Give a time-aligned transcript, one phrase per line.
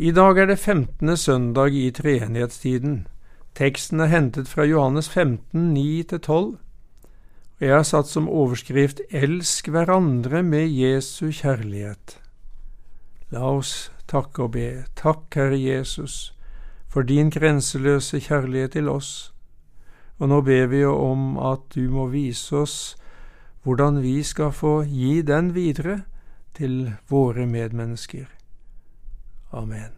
[0.00, 3.08] I dag er det femtende søndag i treenighetstiden.
[3.58, 10.44] Teksten er hentet fra Johannes 15, 9–12, og jeg har satt som overskrift Elsk hverandre
[10.46, 12.14] med Jesu kjærlighet.
[13.34, 14.68] La oss takke og be.
[14.94, 16.30] Takk, Herre Jesus,
[16.86, 19.32] for din grenseløse kjærlighet til oss.
[20.22, 22.80] Og nå ber vi om at du må vise oss
[23.66, 26.04] hvordan vi skal få gi den videre
[26.54, 28.37] til våre medmennesker.
[29.50, 29.92] Amen.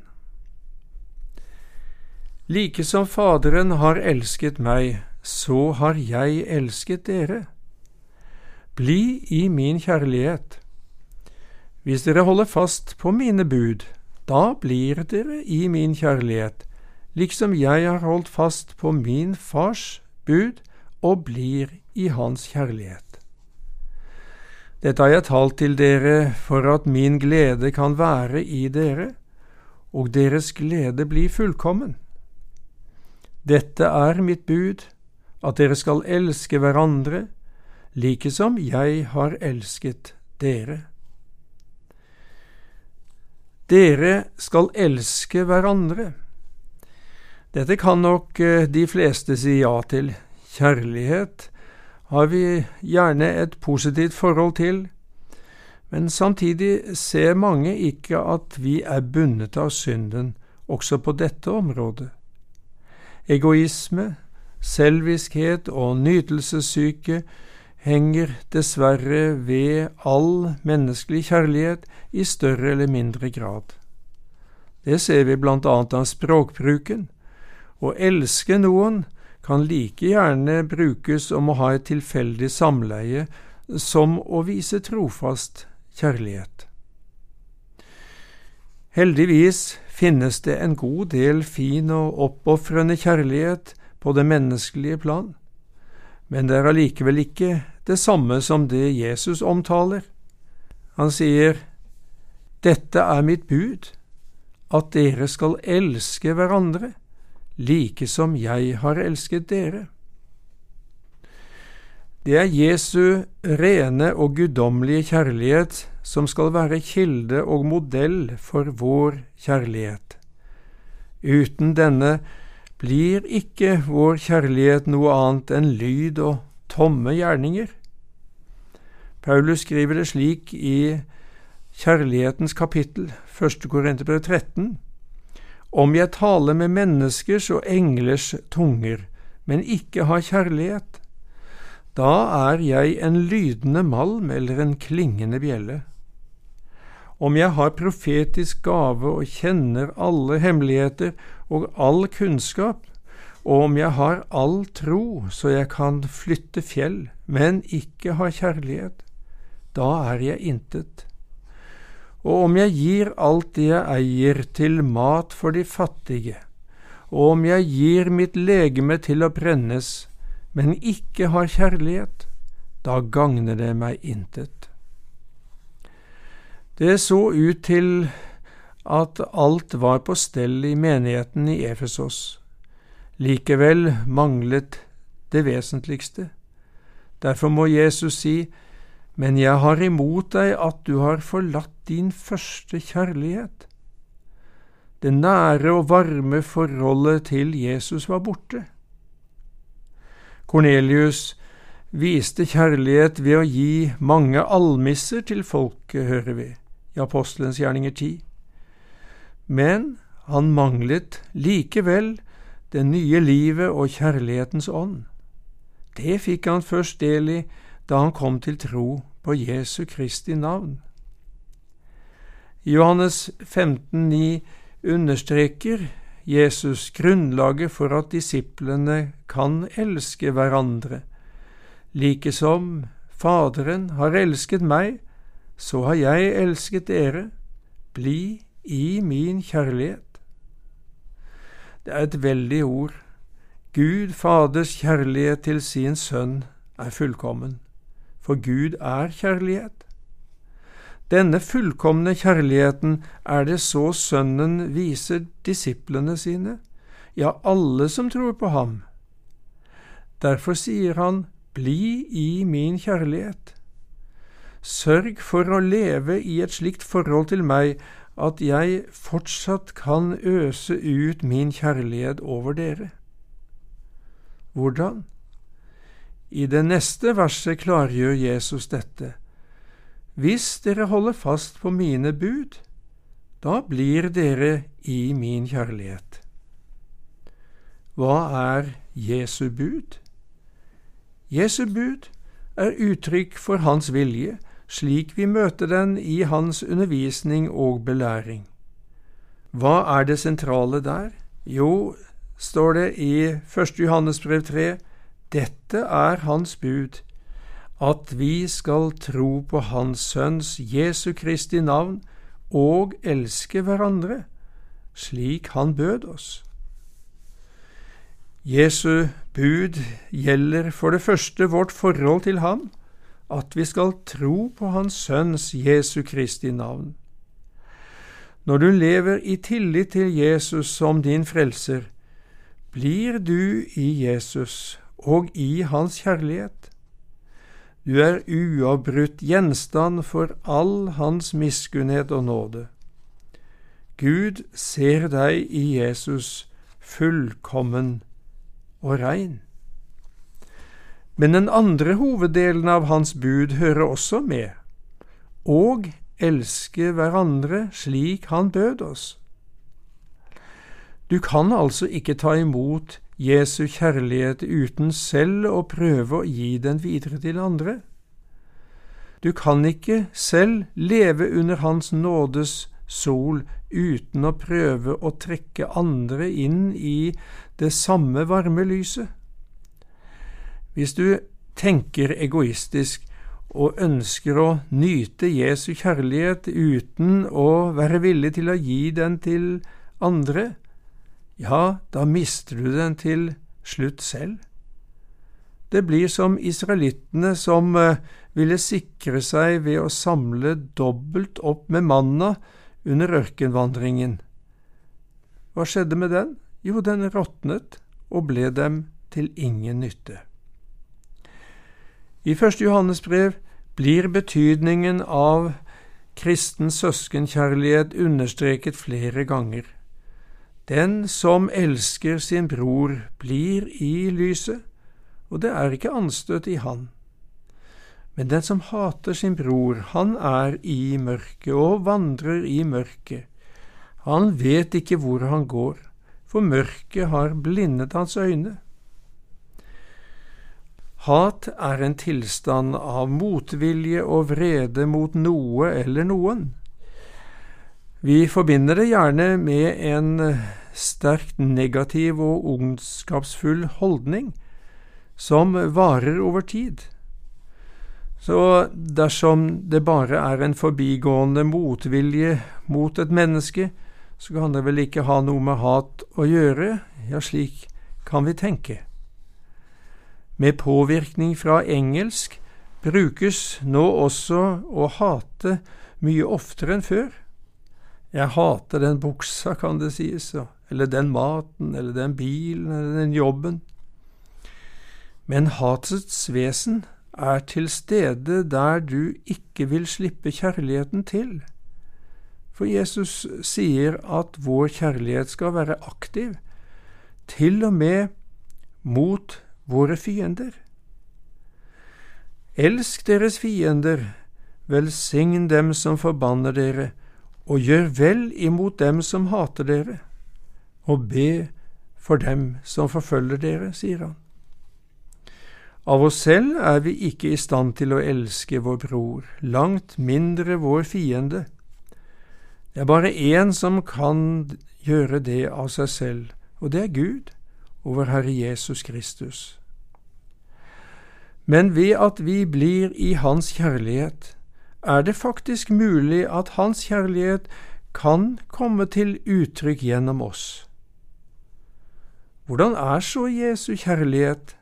[2.46, 7.44] Like som Faderen har elsket meg, så har jeg elsket dere.
[8.74, 10.58] Bli i min kjærlighet.
[11.82, 13.84] Hvis dere holder fast på mine bud,
[14.26, 16.66] da blir dere i min kjærlighet,
[17.14, 20.60] liksom jeg har holdt fast på min fars bud
[21.02, 23.18] og blir i hans kjærlighet.
[24.82, 29.10] Dette har jeg talt til dere for at min glede kan være i dere,
[29.92, 31.96] og deres glede blir fullkommen.
[33.42, 34.84] Dette er mitt bud,
[35.42, 37.26] at dere skal elske hverandre,
[37.94, 40.84] like som jeg har elsket dere.
[43.70, 46.12] Dere skal elske hverandre.
[47.54, 50.12] Dette kan nok eh, de fleste si ja til.
[50.50, 51.48] Kjærlighet
[52.10, 54.88] har vi gjerne et positivt forhold til,
[55.90, 60.34] men samtidig ser mange ikke at vi er bundet av synden
[60.70, 62.10] også på dette området.
[63.28, 64.14] Egoisme,
[64.60, 67.22] selviskhet og nytelsessyke
[67.82, 73.74] henger dessverre ved all menneskelig kjærlighet i større eller mindre grad.
[74.84, 77.08] Det ser vi blant annet av språkbruken.
[77.80, 79.04] Å elske noen
[79.44, 83.26] kan like gjerne brukes om å ha et tilfeldig samleie
[83.76, 86.66] som å vise trofast kjærlighet.
[88.90, 95.34] Heldigvis finnes det en god del fin og oppofrende kjærlighet på det menneskelige plan,
[96.28, 97.52] men det er allikevel ikke
[97.86, 100.02] det samme som det Jesus omtaler.
[100.98, 101.58] Han sier,
[102.62, 103.92] Dette er mitt bud,
[104.70, 106.92] at dere skal elske hverandre,
[107.56, 109.86] like som jeg har elsket dere.
[112.20, 119.22] Det er Jesu rene og guddommelige kjærlighet som skal være kilde og modell for vår
[119.40, 120.18] kjærlighet.
[121.24, 122.18] Uten denne
[122.76, 127.72] blir ikke vår kjærlighet noe annet enn lyd og tomme gjerninger.
[129.24, 131.00] Paulus skriver det slik i
[131.72, 133.64] Kjærlighetens kapittel, 1.
[133.64, 134.74] Korinterbrev 13.
[135.72, 139.06] Om jeg taler med menneskers og englers tunger,
[139.48, 140.99] men ikke har kjærlighet,
[141.98, 142.12] da
[142.52, 145.80] er jeg en lydende malm eller en klingende bjelle.
[147.20, 151.12] Om jeg har profetisk gave og kjenner alle hemmeligheter
[151.50, 152.86] og all kunnskap,
[153.44, 159.02] og om jeg har all tro så jeg kan flytte fjell, men ikke har kjærlighet,
[159.76, 161.06] da er jeg intet.
[162.22, 166.36] Og om jeg gir alt det jeg eier til mat for de fattige,
[167.10, 170.09] og om jeg gir mitt legeme til å brennes,
[170.52, 172.26] men ikke har kjærlighet,
[172.84, 174.70] da gagner det meg intet.
[176.80, 178.08] Det så ut til
[178.88, 182.40] at alt var på stell i menigheten i Efesos.
[183.20, 184.80] Likevel manglet
[185.32, 186.30] det vesentligste.
[187.22, 188.52] Derfor må Jesus si,
[189.20, 193.66] Men jeg har imot deg at du har forlatt din første kjærlighet.
[195.02, 198.64] Det nære og varme forholdet til Jesus var borte.
[200.50, 201.36] Kornelius
[201.90, 206.48] viste kjærlighet ved å gi mange almisser til folket, hører vi,
[206.98, 208.18] i Apostelens gjerninger 10
[209.50, 209.98] men
[210.30, 212.20] han manglet likevel
[212.72, 215.08] det nye livet og kjærlighetens ånd.
[215.98, 217.40] Det fikk han først del i
[217.90, 220.78] da han kom til tro på Jesu Kristi navn.
[222.62, 224.38] Johannes 15,9
[224.86, 225.82] understreker
[226.30, 231.00] Jesus grunnlaget for at disiplene kan elske hverandre.
[231.92, 235.00] Likesom Faderen har elsket meg,
[235.58, 237.24] så har jeg elsket dere.
[237.94, 240.20] Bli i min kjærlighet.
[241.84, 242.94] Det er et veldig ord.
[243.74, 246.44] Gud Faders kjærlighet til sin Sønn
[246.78, 247.58] er fullkommen,
[248.20, 249.84] for Gud er kjærlighet.
[251.10, 256.58] Denne fullkomne kjærligheten er det så Sønnen viser disiplene sine,
[257.16, 258.82] ja, alle som tror på ham.
[260.22, 263.56] Derfor sier han, Bli i min kjærlighet.
[264.62, 267.80] Sørg for å leve i et slikt forhold til meg
[268.14, 272.90] at jeg fortsatt kan øse ut min kjærlighet over dere.
[274.52, 275.04] Hvordan?
[276.30, 279.14] I det neste verset klargjør Jesus dette.
[280.14, 282.58] Hvis dere holder fast på mine bud,
[283.42, 286.20] da blir dere i min kjærlighet.
[287.94, 288.16] Hva
[288.56, 289.98] er Jesu bud?
[291.30, 292.10] Jesu bud
[292.56, 298.46] er uttrykk for Hans vilje, slik vi møter den i Hans undervisning og belæring.
[299.50, 301.10] Hva er det sentrale der?
[301.46, 301.96] Jo,
[302.38, 303.78] står det i 1.
[303.78, 304.76] Johannes brev 3,
[305.32, 307.00] dette er Hans bud,
[307.80, 312.02] at vi skal tro på Hans Sønns Jesu Kristi navn
[312.52, 314.24] og elske hverandre,
[314.94, 316.44] slik Han bød oss.
[318.44, 319.80] Jesu bud
[320.12, 322.70] gjelder for det første vårt forhold til Ham,
[323.30, 326.94] at vi skal tro på Hans Sønns Jesu Kristi navn.
[328.44, 331.80] Når du lever i tillit til Jesus som din frelser,
[332.72, 336.69] blir du i Jesus og i Hans kjærlighet.
[337.86, 342.66] Du er uavbrutt gjenstand for all Hans miskunnhet og nåde.
[344.00, 346.48] Gud ser deg i Jesus
[346.80, 348.02] fullkommen
[348.80, 349.40] og rein.
[351.20, 354.56] Men den andre hoveddelen av hans bud hører også med,
[355.44, 359.04] og elske hverandre slik han bød oss.
[361.10, 366.78] Du kan altså ikke ta imot Jesu kjærlighet uten selv å prøve å gi den
[366.80, 367.80] videre til andre.
[369.20, 376.30] Du kan ikke selv leve under Hans nådes sol uten å prøve å trekke andre
[376.32, 377.12] inn i
[377.60, 379.12] det samme varme lyset.
[380.72, 381.20] Hvis du
[381.60, 383.04] tenker egoistisk
[383.50, 389.46] og ønsker å nyte Jesu kjærlighet uten å være villig til å gi den til
[390.00, 390.54] andre,
[391.40, 393.30] ja, da mister du den til
[393.64, 394.38] slutt selv.
[395.72, 398.00] Det blir som israelittene som eh,
[398.34, 402.34] ville sikre seg ved å samle dobbelt opp med manna
[402.84, 404.18] under ørkenvandringen.
[405.54, 406.36] Hva skjedde med den?
[406.66, 408.82] Jo, den råtnet og ble dem
[409.14, 410.20] til ingen nytte.
[412.28, 413.38] I første Johannes brev
[413.78, 415.54] blir betydningen av
[416.20, 419.64] kristen søskenkjærlighet understreket flere ganger.
[420.70, 424.60] Den som elsker sin bror, blir i lyset,
[425.26, 426.84] og det er ikke anstøt i han.
[428.14, 433.26] Men den som hater sin bror, han er i mørket og vandrer i mørket.
[434.06, 435.74] Han vet ikke hvor han går,
[436.30, 438.60] for mørket har blindet hans øyne.
[441.10, 446.46] Hat er en tilstand av motvilje og vrede mot noe eller noen.
[448.06, 450.10] Vi forbinder det gjerne med en
[450.72, 454.32] sterkt negativ og ondskapsfull holdning
[455.20, 456.86] som varer over tid.
[458.20, 463.70] Så dersom det bare er en forbigående motvilje mot et menneske,
[464.20, 467.64] så kan det vel ikke ha noe med hat å gjøre, ja, slik
[468.04, 468.82] kan vi tenke.
[470.36, 472.36] Med påvirkning fra engelsk
[472.84, 475.58] brukes nå også å hate
[476.04, 477.10] mye oftere enn før.
[478.12, 480.32] Jeg hater den buksa, kan det sies,
[480.70, 483.60] eller den maten, eller den bilen, eller den jobben.
[485.26, 486.84] Men hatets vesen
[487.18, 491.40] er til stede der du ikke vil slippe kjærligheten til.
[492.52, 496.34] For Jesus sier at vår kjærlighet skal være aktiv,
[497.30, 498.08] til og med
[498.82, 499.38] mot
[499.70, 500.50] våre fiender.
[502.56, 504.02] Elsk deres fiender,
[504.66, 506.90] velsign dem som forbanner dere,
[507.46, 509.98] og gjør vel imot dem som hater dere,
[510.90, 511.48] og be
[511.96, 514.16] for dem som forfølger dere, sier han.
[515.86, 520.58] Av oss selv er vi ikke i stand til å elske vår bror, langt mindre
[520.60, 521.44] vår fiende.
[522.74, 524.50] Det er bare én som kan
[524.86, 526.26] gjøre det av seg selv,
[526.60, 527.32] og det er Gud,
[527.84, 529.58] over Herre Jesus Kristus.
[531.46, 534.36] Men ved at vi blir i Hans kjærlighet,
[534.82, 537.48] er det faktisk mulig at Hans kjærlighet
[537.94, 540.69] kan komme til uttrykk gjennom oss.
[542.50, 544.56] Hvordan er så Jesu kjærlighet?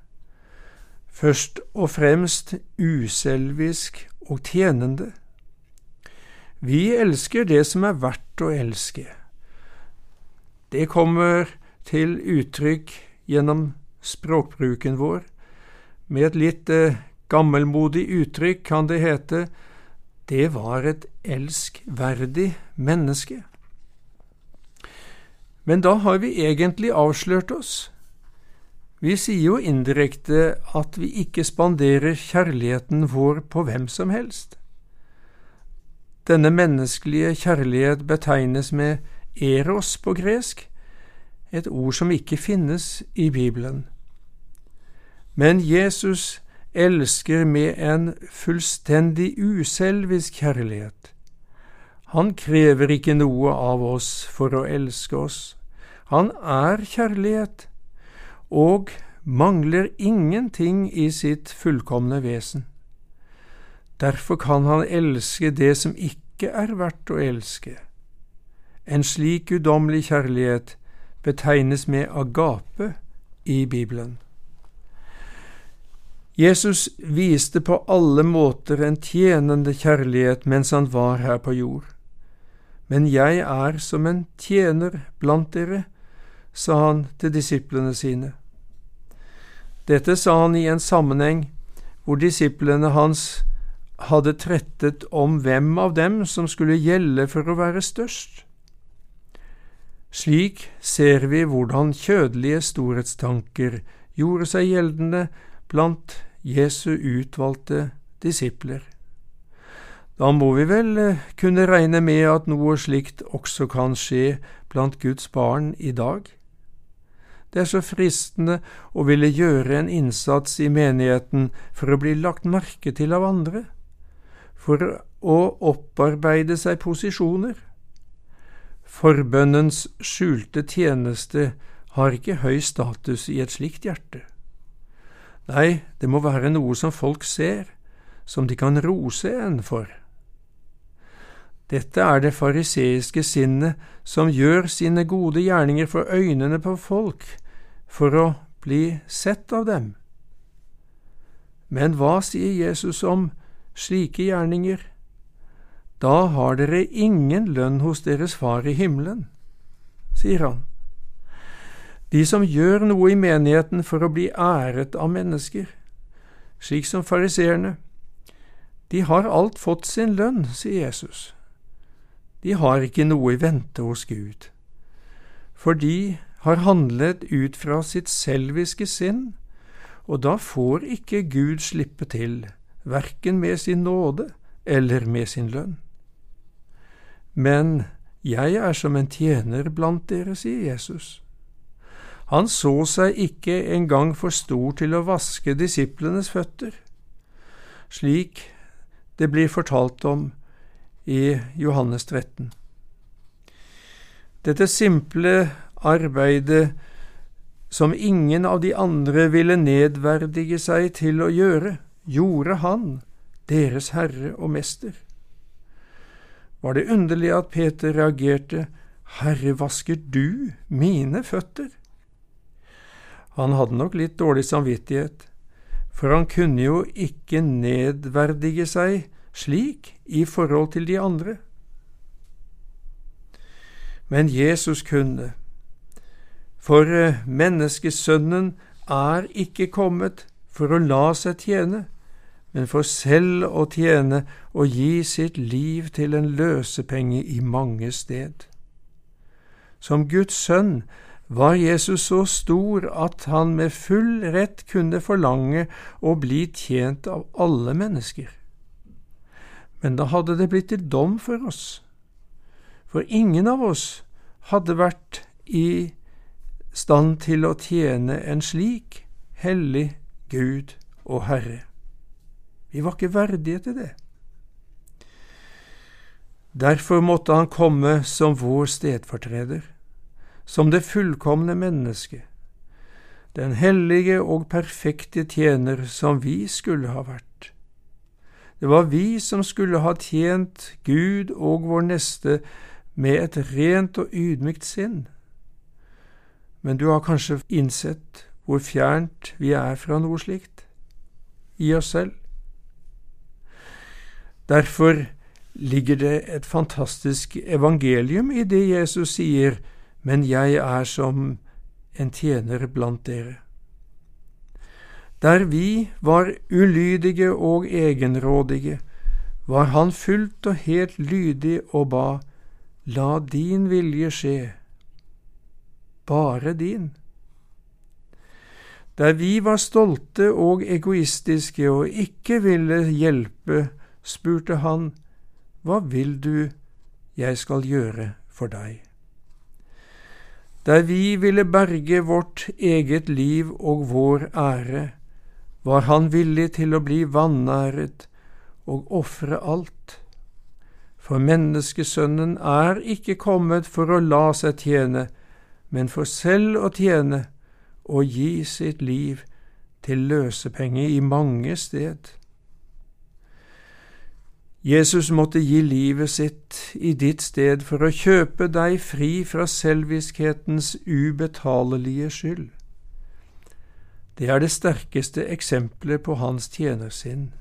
[1.08, 5.12] Først og fremst uselvisk og tjenende.
[6.60, 9.06] Vi elsker det som er verdt å elske.
[10.68, 11.48] Det kommer
[11.88, 12.92] til uttrykk
[13.24, 13.70] gjennom
[14.04, 15.24] språkbruken vår.
[16.12, 17.00] Med et litt eh,
[17.32, 19.46] gammelmodig uttrykk kan det hete
[20.28, 23.47] det var et elskverdig menneske.
[25.68, 27.90] Men da har vi egentlig avslørt oss.
[29.04, 34.56] Vi sier jo indirekte at vi ikke spanderer kjærligheten vår på hvem som helst.
[36.28, 39.04] Denne menneskelige kjærlighet betegnes med
[39.36, 40.64] eros på gresk,
[41.52, 43.84] et ord som ikke finnes i Bibelen.
[45.34, 46.40] Men Jesus
[46.74, 51.12] elsker med en fullstendig uselvisk kjærlighet.
[52.16, 55.57] Han krever ikke noe av oss for å elske oss.
[56.08, 57.68] Han er kjærlighet
[58.50, 58.88] og
[59.24, 62.64] mangler ingenting i sitt fullkomne vesen.
[64.00, 67.74] Derfor kan han elske det som ikke er verdt å elske.
[68.86, 70.78] En slik guddommelig kjærlighet
[71.22, 72.94] betegnes med agape
[73.44, 74.16] i Bibelen.
[76.38, 81.84] Jesus viste på alle måter en tjenende kjærlighet mens han var her på jord.
[82.88, 85.84] Men jeg er som en tjener blant dere,
[86.58, 88.32] sa han til disiplene sine.
[89.88, 91.46] Dette sa han i en sammenheng
[92.04, 93.44] hvor disiplene hans
[94.08, 98.44] hadde trettet om hvem av dem som skulle gjelde for å være størst.
[100.10, 103.80] Slik ser vi hvordan kjødelige storhetstanker
[104.18, 105.26] gjorde seg gjeldende
[105.68, 107.90] blant Jesu utvalgte
[108.24, 108.80] disipler.
[110.18, 114.40] Da må vi vel eh, kunne regne med at noe slikt også kan skje
[114.72, 116.26] blant Guds barn i dag?
[117.52, 118.58] Det er så fristende
[118.92, 123.64] å ville gjøre en innsats i menigheten for å bli lagt merke til av andre,
[124.54, 124.84] for
[125.20, 125.38] å
[125.70, 127.56] opparbeide seg posisjoner.
[128.84, 131.52] Forbønnens skjulte tjeneste
[131.96, 134.24] har ikke høy status i et slikt hjerte.
[135.48, 137.70] Nei, det må være noe som folk ser,
[138.28, 139.88] som de kan rose en for.
[141.70, 147.24] Dette er det fariseiske sinnet som gjør sine gode gjerninger for øynene på folk,
[147.86, 148.26] for å
[148.64, 149.94] bli sett av dem.
[151.68, 153.30] Men hva sier Jesus om
[153.76, 154.80] slike gjerninger?
[156.00, 159.26] Da har dere ingen lønn hos deres far i himmelen,
[160.16, 160.64] sier han.
[162.12, 165.66] De som gjør noe i menigheten for å bli æret av mennesker,
[166.60, 167.76] slik som fariseerne,
[168.88, 171.34] de har alt fått sin lønn, sier Jesus.
[172.42, 174.50] De har ikke noe i vente hos Gud,
[175.54, 179.34] for de har handlet ut fra sitt selviske sinn,
[180.06, 182.46] og da får ikke Gud slippe til,
[182.84, 184.30] verken med sin nåde
[184.66, 185.76] eller med sin lønn.
[187.34, 187.84] Men
[188.24, 191.22] jeg er som en tjener blant dere, sier Jesus.
[192.28, 196.74] Han så seg ikke engang for stor til å vaske disiplenes føtter,
[197.88, 198.42] slik
[199.18, 200.28] det blir fortalt om
[201.08, 202.50] i Johannes 13.
[204.44, 205.48] Dette simple
[205.80, 206.74] arbeidet
[207.68, 212.86] som ingen av de andre ville nedverdige seg til å gjøre, gjorde han,
[213.48, 214.92] deres herre og mester.
[216.60, 218.68] Var det underlig at Peter reagerte,
[219.18, 221.70] Herre, vasker du mine føtter?
[223.40, 225.24] Han hadde nok litt dårlig samvittighet,
[225.88, 229.06] for han kunne jo ikke nedverdige seg
[229.38, 231.36] slik i forhold til de andre.
[234.08, 235.32] Men Jesus kunne,
[236.58, 238.54] for eh, menneskesønnen
[238.88, 241.84] er ikke kommet for å la seg tjene,
[242.52, 244.22] men for selv å tjene
[244.56, 248.48] og gi sitt liv til en løsepenge i mange sted.
[249.78, 250.82] Som Guds sønn
[251.28, 255.66] var Jesus så stor at han med full rett kunne forlange
[256.00, 258.37] å bli tjent av alle mennesker.
[259.82, 261.82] Men da hadde det blitt til dom for oss,
[262.86, 264.02] for ingen av oss
[264.50, 265.92] hadde vært i
[266.72, 269.04] stand til å tjene en slik
[269.42, 269.98] hellig
[270.32, 271.62] Gud og Herre.
[272.72, 273.90] Vi var ikke verdige til det.
[276.58, 279.62] Derfor måtte han komme som vår stedfortreder
[280.48, 282.22] som det fullkomne menneske,
[283.36, 287.27] den hellige og perfekte tjener som vi skulle ha vært.
[288.60, 292.40] Det var vi som skulle ha tjent Gud og vår neste
[292.94, 295.06] med et rent og ydmykt sinn.
[296.62, 300.66] Men du har kanskje innsett hvor fjernt vi er fra noe slikt,
[301.58, 302.12] i oss selv.
[304.48, 305.06] Derfor
[305.54, 309.58] ligger det et fantastisk evangelium i det Jesus sier
[310.02, 311.38] men jeg er som
[311.98, 313.34] en tjener blant dere.
[315.22, 318.78] Der vi var ulydige og egenrådige,
[319.46, 322.18] var han fullt og helt lydig og ba,
[322.86, 324.52] La din vilje skje,
[326.06, 326.90] bare din.
[328.98, 333.68] Der vi var stolte og egoistiske og ikke ville hjelpe,
[334.02, 334.92] spurte han,
[335.62, 336.48] Hva vil du
[337.16, 338.80] jeg skal gjøre for deg?
[340.66, 344.97] Der vi ville berge vårt eget liv og vår ære,
[345.68, 348.06] var han villig til å bli vanæret
[348.64, 349.98] og ofre alt.
[350.96, 355.08] For menneskesønnen er ikke kommet for å la seg tjene,
[355.68, 357.26] men for selv å tjene
[357.84, 359.24] og gi sitt liv
[359.84, 362.12] til løsepenge i mange sted.
[364.64, 370.74] Jesus måtte gi livet sitt i ditt sted for å kjøpe deg fri fra selviskhetens
[370.84, 372.57] ubetalelige skyld.
[374.18, 377.32] Det er det sterkeste eksempelet på hans tjenersinn.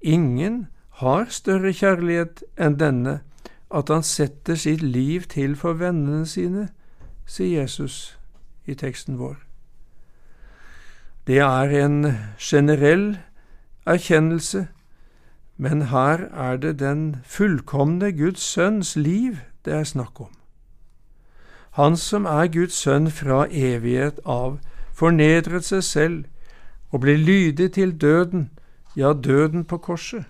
[0.00, 0.66] Ingen
[1.02, 3.20] har større kjærlighet enn denne,
[3.70, 6.68] at han setter sitt liv til for vennene sine,
[7.26, 8.18] sier Jesus
[8.66, 9.38] i teksten vår.
[11.26, 13.18] Det er en generell
[13.86, 14.66] erkjennelse,
[15.56, 20.32] men her er det den fullkomne Guds sønns liv det er snakk om.
[21.78, 24.58] Han som er Guds sønn fra evighet av,
[25.00, 28.50] fornedret seg selv og ble lydig til døden,
[28.98, 30.26] ja, døden på korset.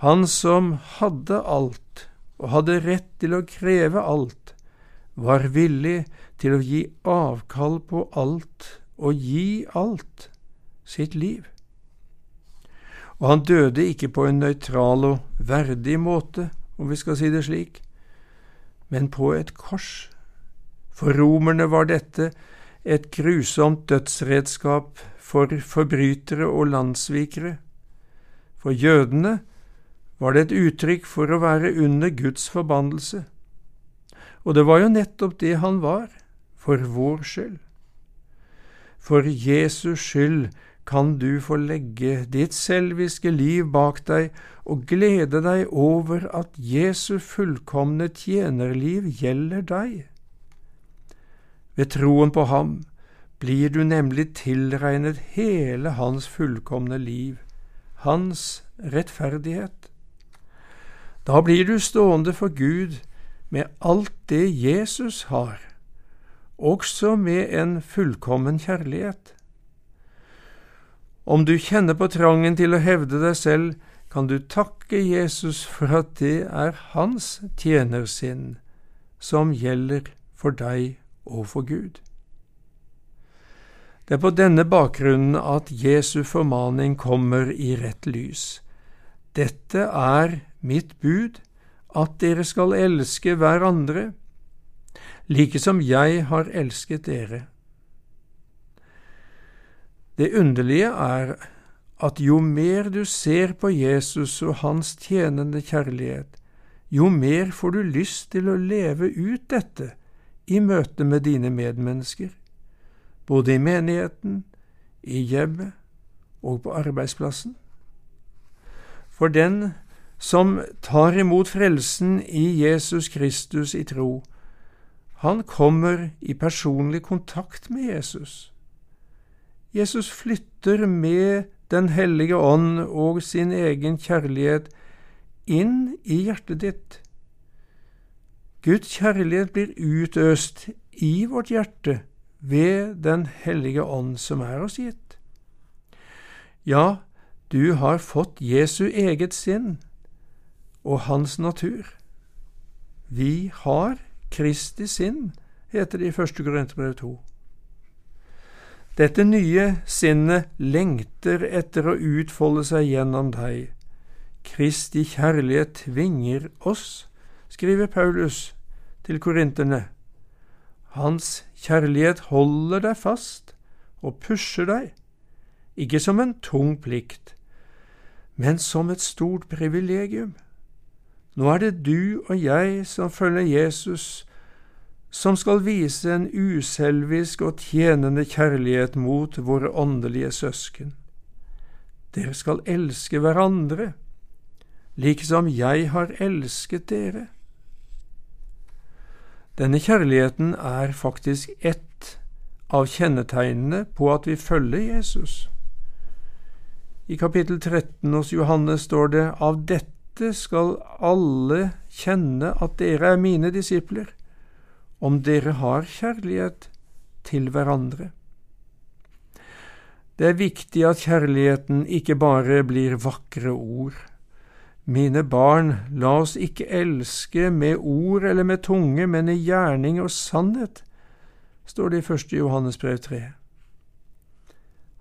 [0.00, 2.06] Han som hadde alt
[2.40, 4.54] og hadde rett til å kreve alt,
[5.14, 6.06] var villig
[6.40, 10.30] til å gi avkall på alt og gi alt
[10.88, 11.44] sitt liv.
[13.20, 16.48] Og han døde ikke på en nøytral og verdig måte,
[16.80, 17.82] om vi skal si det slik,
[18.88, 20.08] men på et kors.
[20.88, 22.30] For romerne var dette
[22.84, 27.56] et grusomt dødsredskap for forbrytere og landssvikere.
[28.58, 29.40] For jødene
[30.20, 33.24] var det et uttrykk for å være under Guds forbannelse.
[34.44, 36.08] Og det var jo nettopp det han var,
[36.56, 37.58] for vår skyld.
[39.00, 40.50] For Jesus skyld
[40.88, 44.32] kan du få legge ditt selviske liv bak deg
[44.64, 49.94] og glede deg over at Jesu fullkomne tjenerliv gjelder deg.
[51.80, 52.72] Ved troen på ham
[53.40, 57.38] blir du nemlig tilregnet hele hans fullkomne liv,
[58.04, 58.42] hans
[58.76, 59.88] rettferdighet.
[61.24, 63.00] Da blir du stående for Gud
[63.48, 65.56] med alt det Jesus har,
[66.58, 69.32] også med en fullkommen kjærlighet.
[71.24, 73.74] Om du kjenner på trangen til å hevde deg selv,
[74.12, 78.58] kan du takke Jesus for at det er hans tjenersinn
[79.16, 80.99] som gjelder for deg
[81.30, 82.00] og for Gud.
[84.10, 88.58] Det er på denne bakgrunnen at Jesu formaning kommer i rett lys.
[89.38, 91.38] Dette er mitt bud,
[91.94, 94.08] at dere skal elske hverandre,
[95.30, 97.44] like som jeg har elsket dere.
[100.18, 101.36] Det underlige er
[102.02, 106.34] at jo mer du ser på Jesus og hans tjenende kjærlighet,
[106.90, 109.92] jo mer får du lyst til å leve ut dette
[110.50, 112.32] i møte med dine medmennesker,
[113.26, 114.44] både i menigheten,
[115.02, 115.72] i hjemmet
[116.42, 117.54] og på arbeidsplassen.
[119.08, 119.72] For den
[120.18, 124.22] som tar imot frelsen i Jesus Kristus i tro,
[125.22, 128.52] han kommer i personlig kontakt med Jesus.
[129.72, 134.64] Jesus flytter med Den hellige ånd og sin egen kjærlighet
[135.46, 136.96] inn i hjertet ditt.
[138.62, 142.00] Guds kjærlighet blir utøst i vårt hjerte
[142.40, 145.16] ved Den hellige ånd som er oss gitt.
[146.66, 146.96] Ja,
[147.52, 149.78] du har fått Jesu eget sinn
[150.84, 151.88] og hans natur.
[153.08, 153.96] Vi har
[154.30, 155.32] Kristi sinn,
[155.72, 157.10] heter det i første Korinterbrev 2.
[158.98, 163.70] Dette nye sinnet lengter etter å utfolde seg gjennom deg.
[164.44, 167.09] Kristi kjærlighet tvinger oss,
[167.50, 168.54] skriver Paulus
[169.04, 169.88] til korinterne.
[170.94, 173.54] Hans kjærlighet holder deg fast
[174.02, 174.92] og pusher deg,
[175.76, 177.34] ikke som en tung plikt,
[178.36, 180.34] men som et stort privilegium.
[181.36, 184.26] Nå er det du og jeg som følger Jesus,
[185.10, 190.94] som skal vise en uselvisk og tjenende kjærlighet mot våre åndelige søsken.
[192.14, 193.92] Dere skal elske hverandre,
[194.96, 197.28] like som jeg har elsket dere.
[199.58, 202.18] Denne kjærligheten er faktisk ett
[202.70, 205.48] av kjennetegnene på at vi følger Jesus.
[207.10, 213.20] I kapittel 13 hos Johannes står det av dette skal alle kjenne at dere er
[213.22, 214.12] mine disipler,
[215.00, 216.68] om dere har kjærlighet
[217.26, 218.12] til hverandre.
[220.20, 223.96] Det er viktig at kjærligheten ikke bare blir vakre ord.
[224.90, 230.10] Mine barn, la oss ikke elske med ord eller med tunge, men i gjerning og
[230.10, 230.82] sannhet,
[231.62, 232.32] står det i 1.
[232.40, 233.20] Johannes brev 3.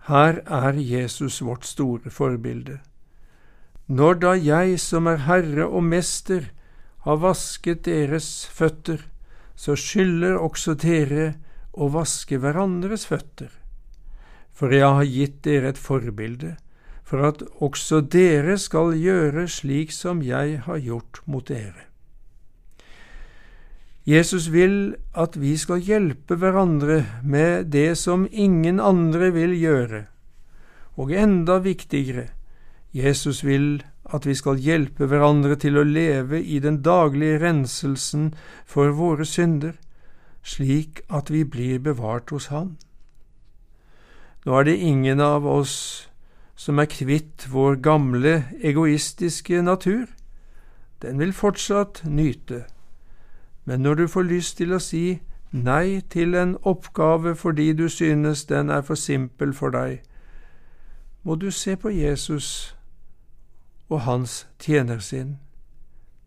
[0.06, 2.78] Her er Jesus vårt store forbilde.
[3.89, 6.52] Når da jeg som er Herre og Mester
[7.08, 9.02] har vasket deres føtter,
[9.58, 11.32] så skylder også dere
[11.73, 13.49] å vaske hverandres føtter.
[14.54, 16.60] For jeg har gitt dere et forbilde,
[17.10, 21.88] for at også dere skal gjøre slik som jeg har gjort mot dere.
[24.06, 30.06] Jesus vil at vi skal hjelpe hverandre med det som ingen andre vil gjøre,
[30.98, 32.28] og enda viktigere,
[32.93, 38.32] Jesus vil at vi skal hjelpe hverandre til å leve i den daglige renselsen
[38.65, 39.76] for våre synder,
[40.41, 42.78] slik at vi blir bevart hos Han.
[44.45, 46.09] Nå er det ingen av oss
[46.60, 50.06] som er kvitt vår gamle, egoistiske natur.
[51.02, 52.65] Den vil fortsatt nyte.
[53.65, 58.43] Men når du får lyst til å si nei til en oppgave fordi du synes
[58.45, 60.02] den er for simpel for deg,
[61.24, 62.76] må du se på Jesus
[63.88, 65.38] og hans tjenersinn.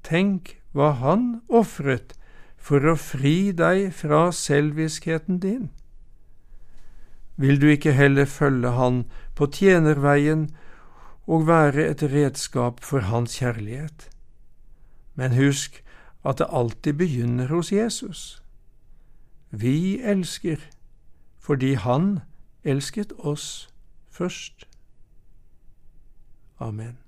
[0.03, 2.17] Tenk hva han ofret
[2.57, 5.69] for å fri deg fra selviskheten din.
[7.37, 10.51] Vil du ikke heller følge han på tjenerveien
[11.27, 14.11] og være et redskap for hans kjærlighet?
[15.15, 15.83] Men husk
[16.25, 18.43] at det alltid begynner hos Jesus.
[19.51, 20.57] Vi elsker
[21.39, 22.21] fordi Han
[22.65, 23.69] elsket oss
[24.11, 24.69] først.
[26.59, 27.02] Amen.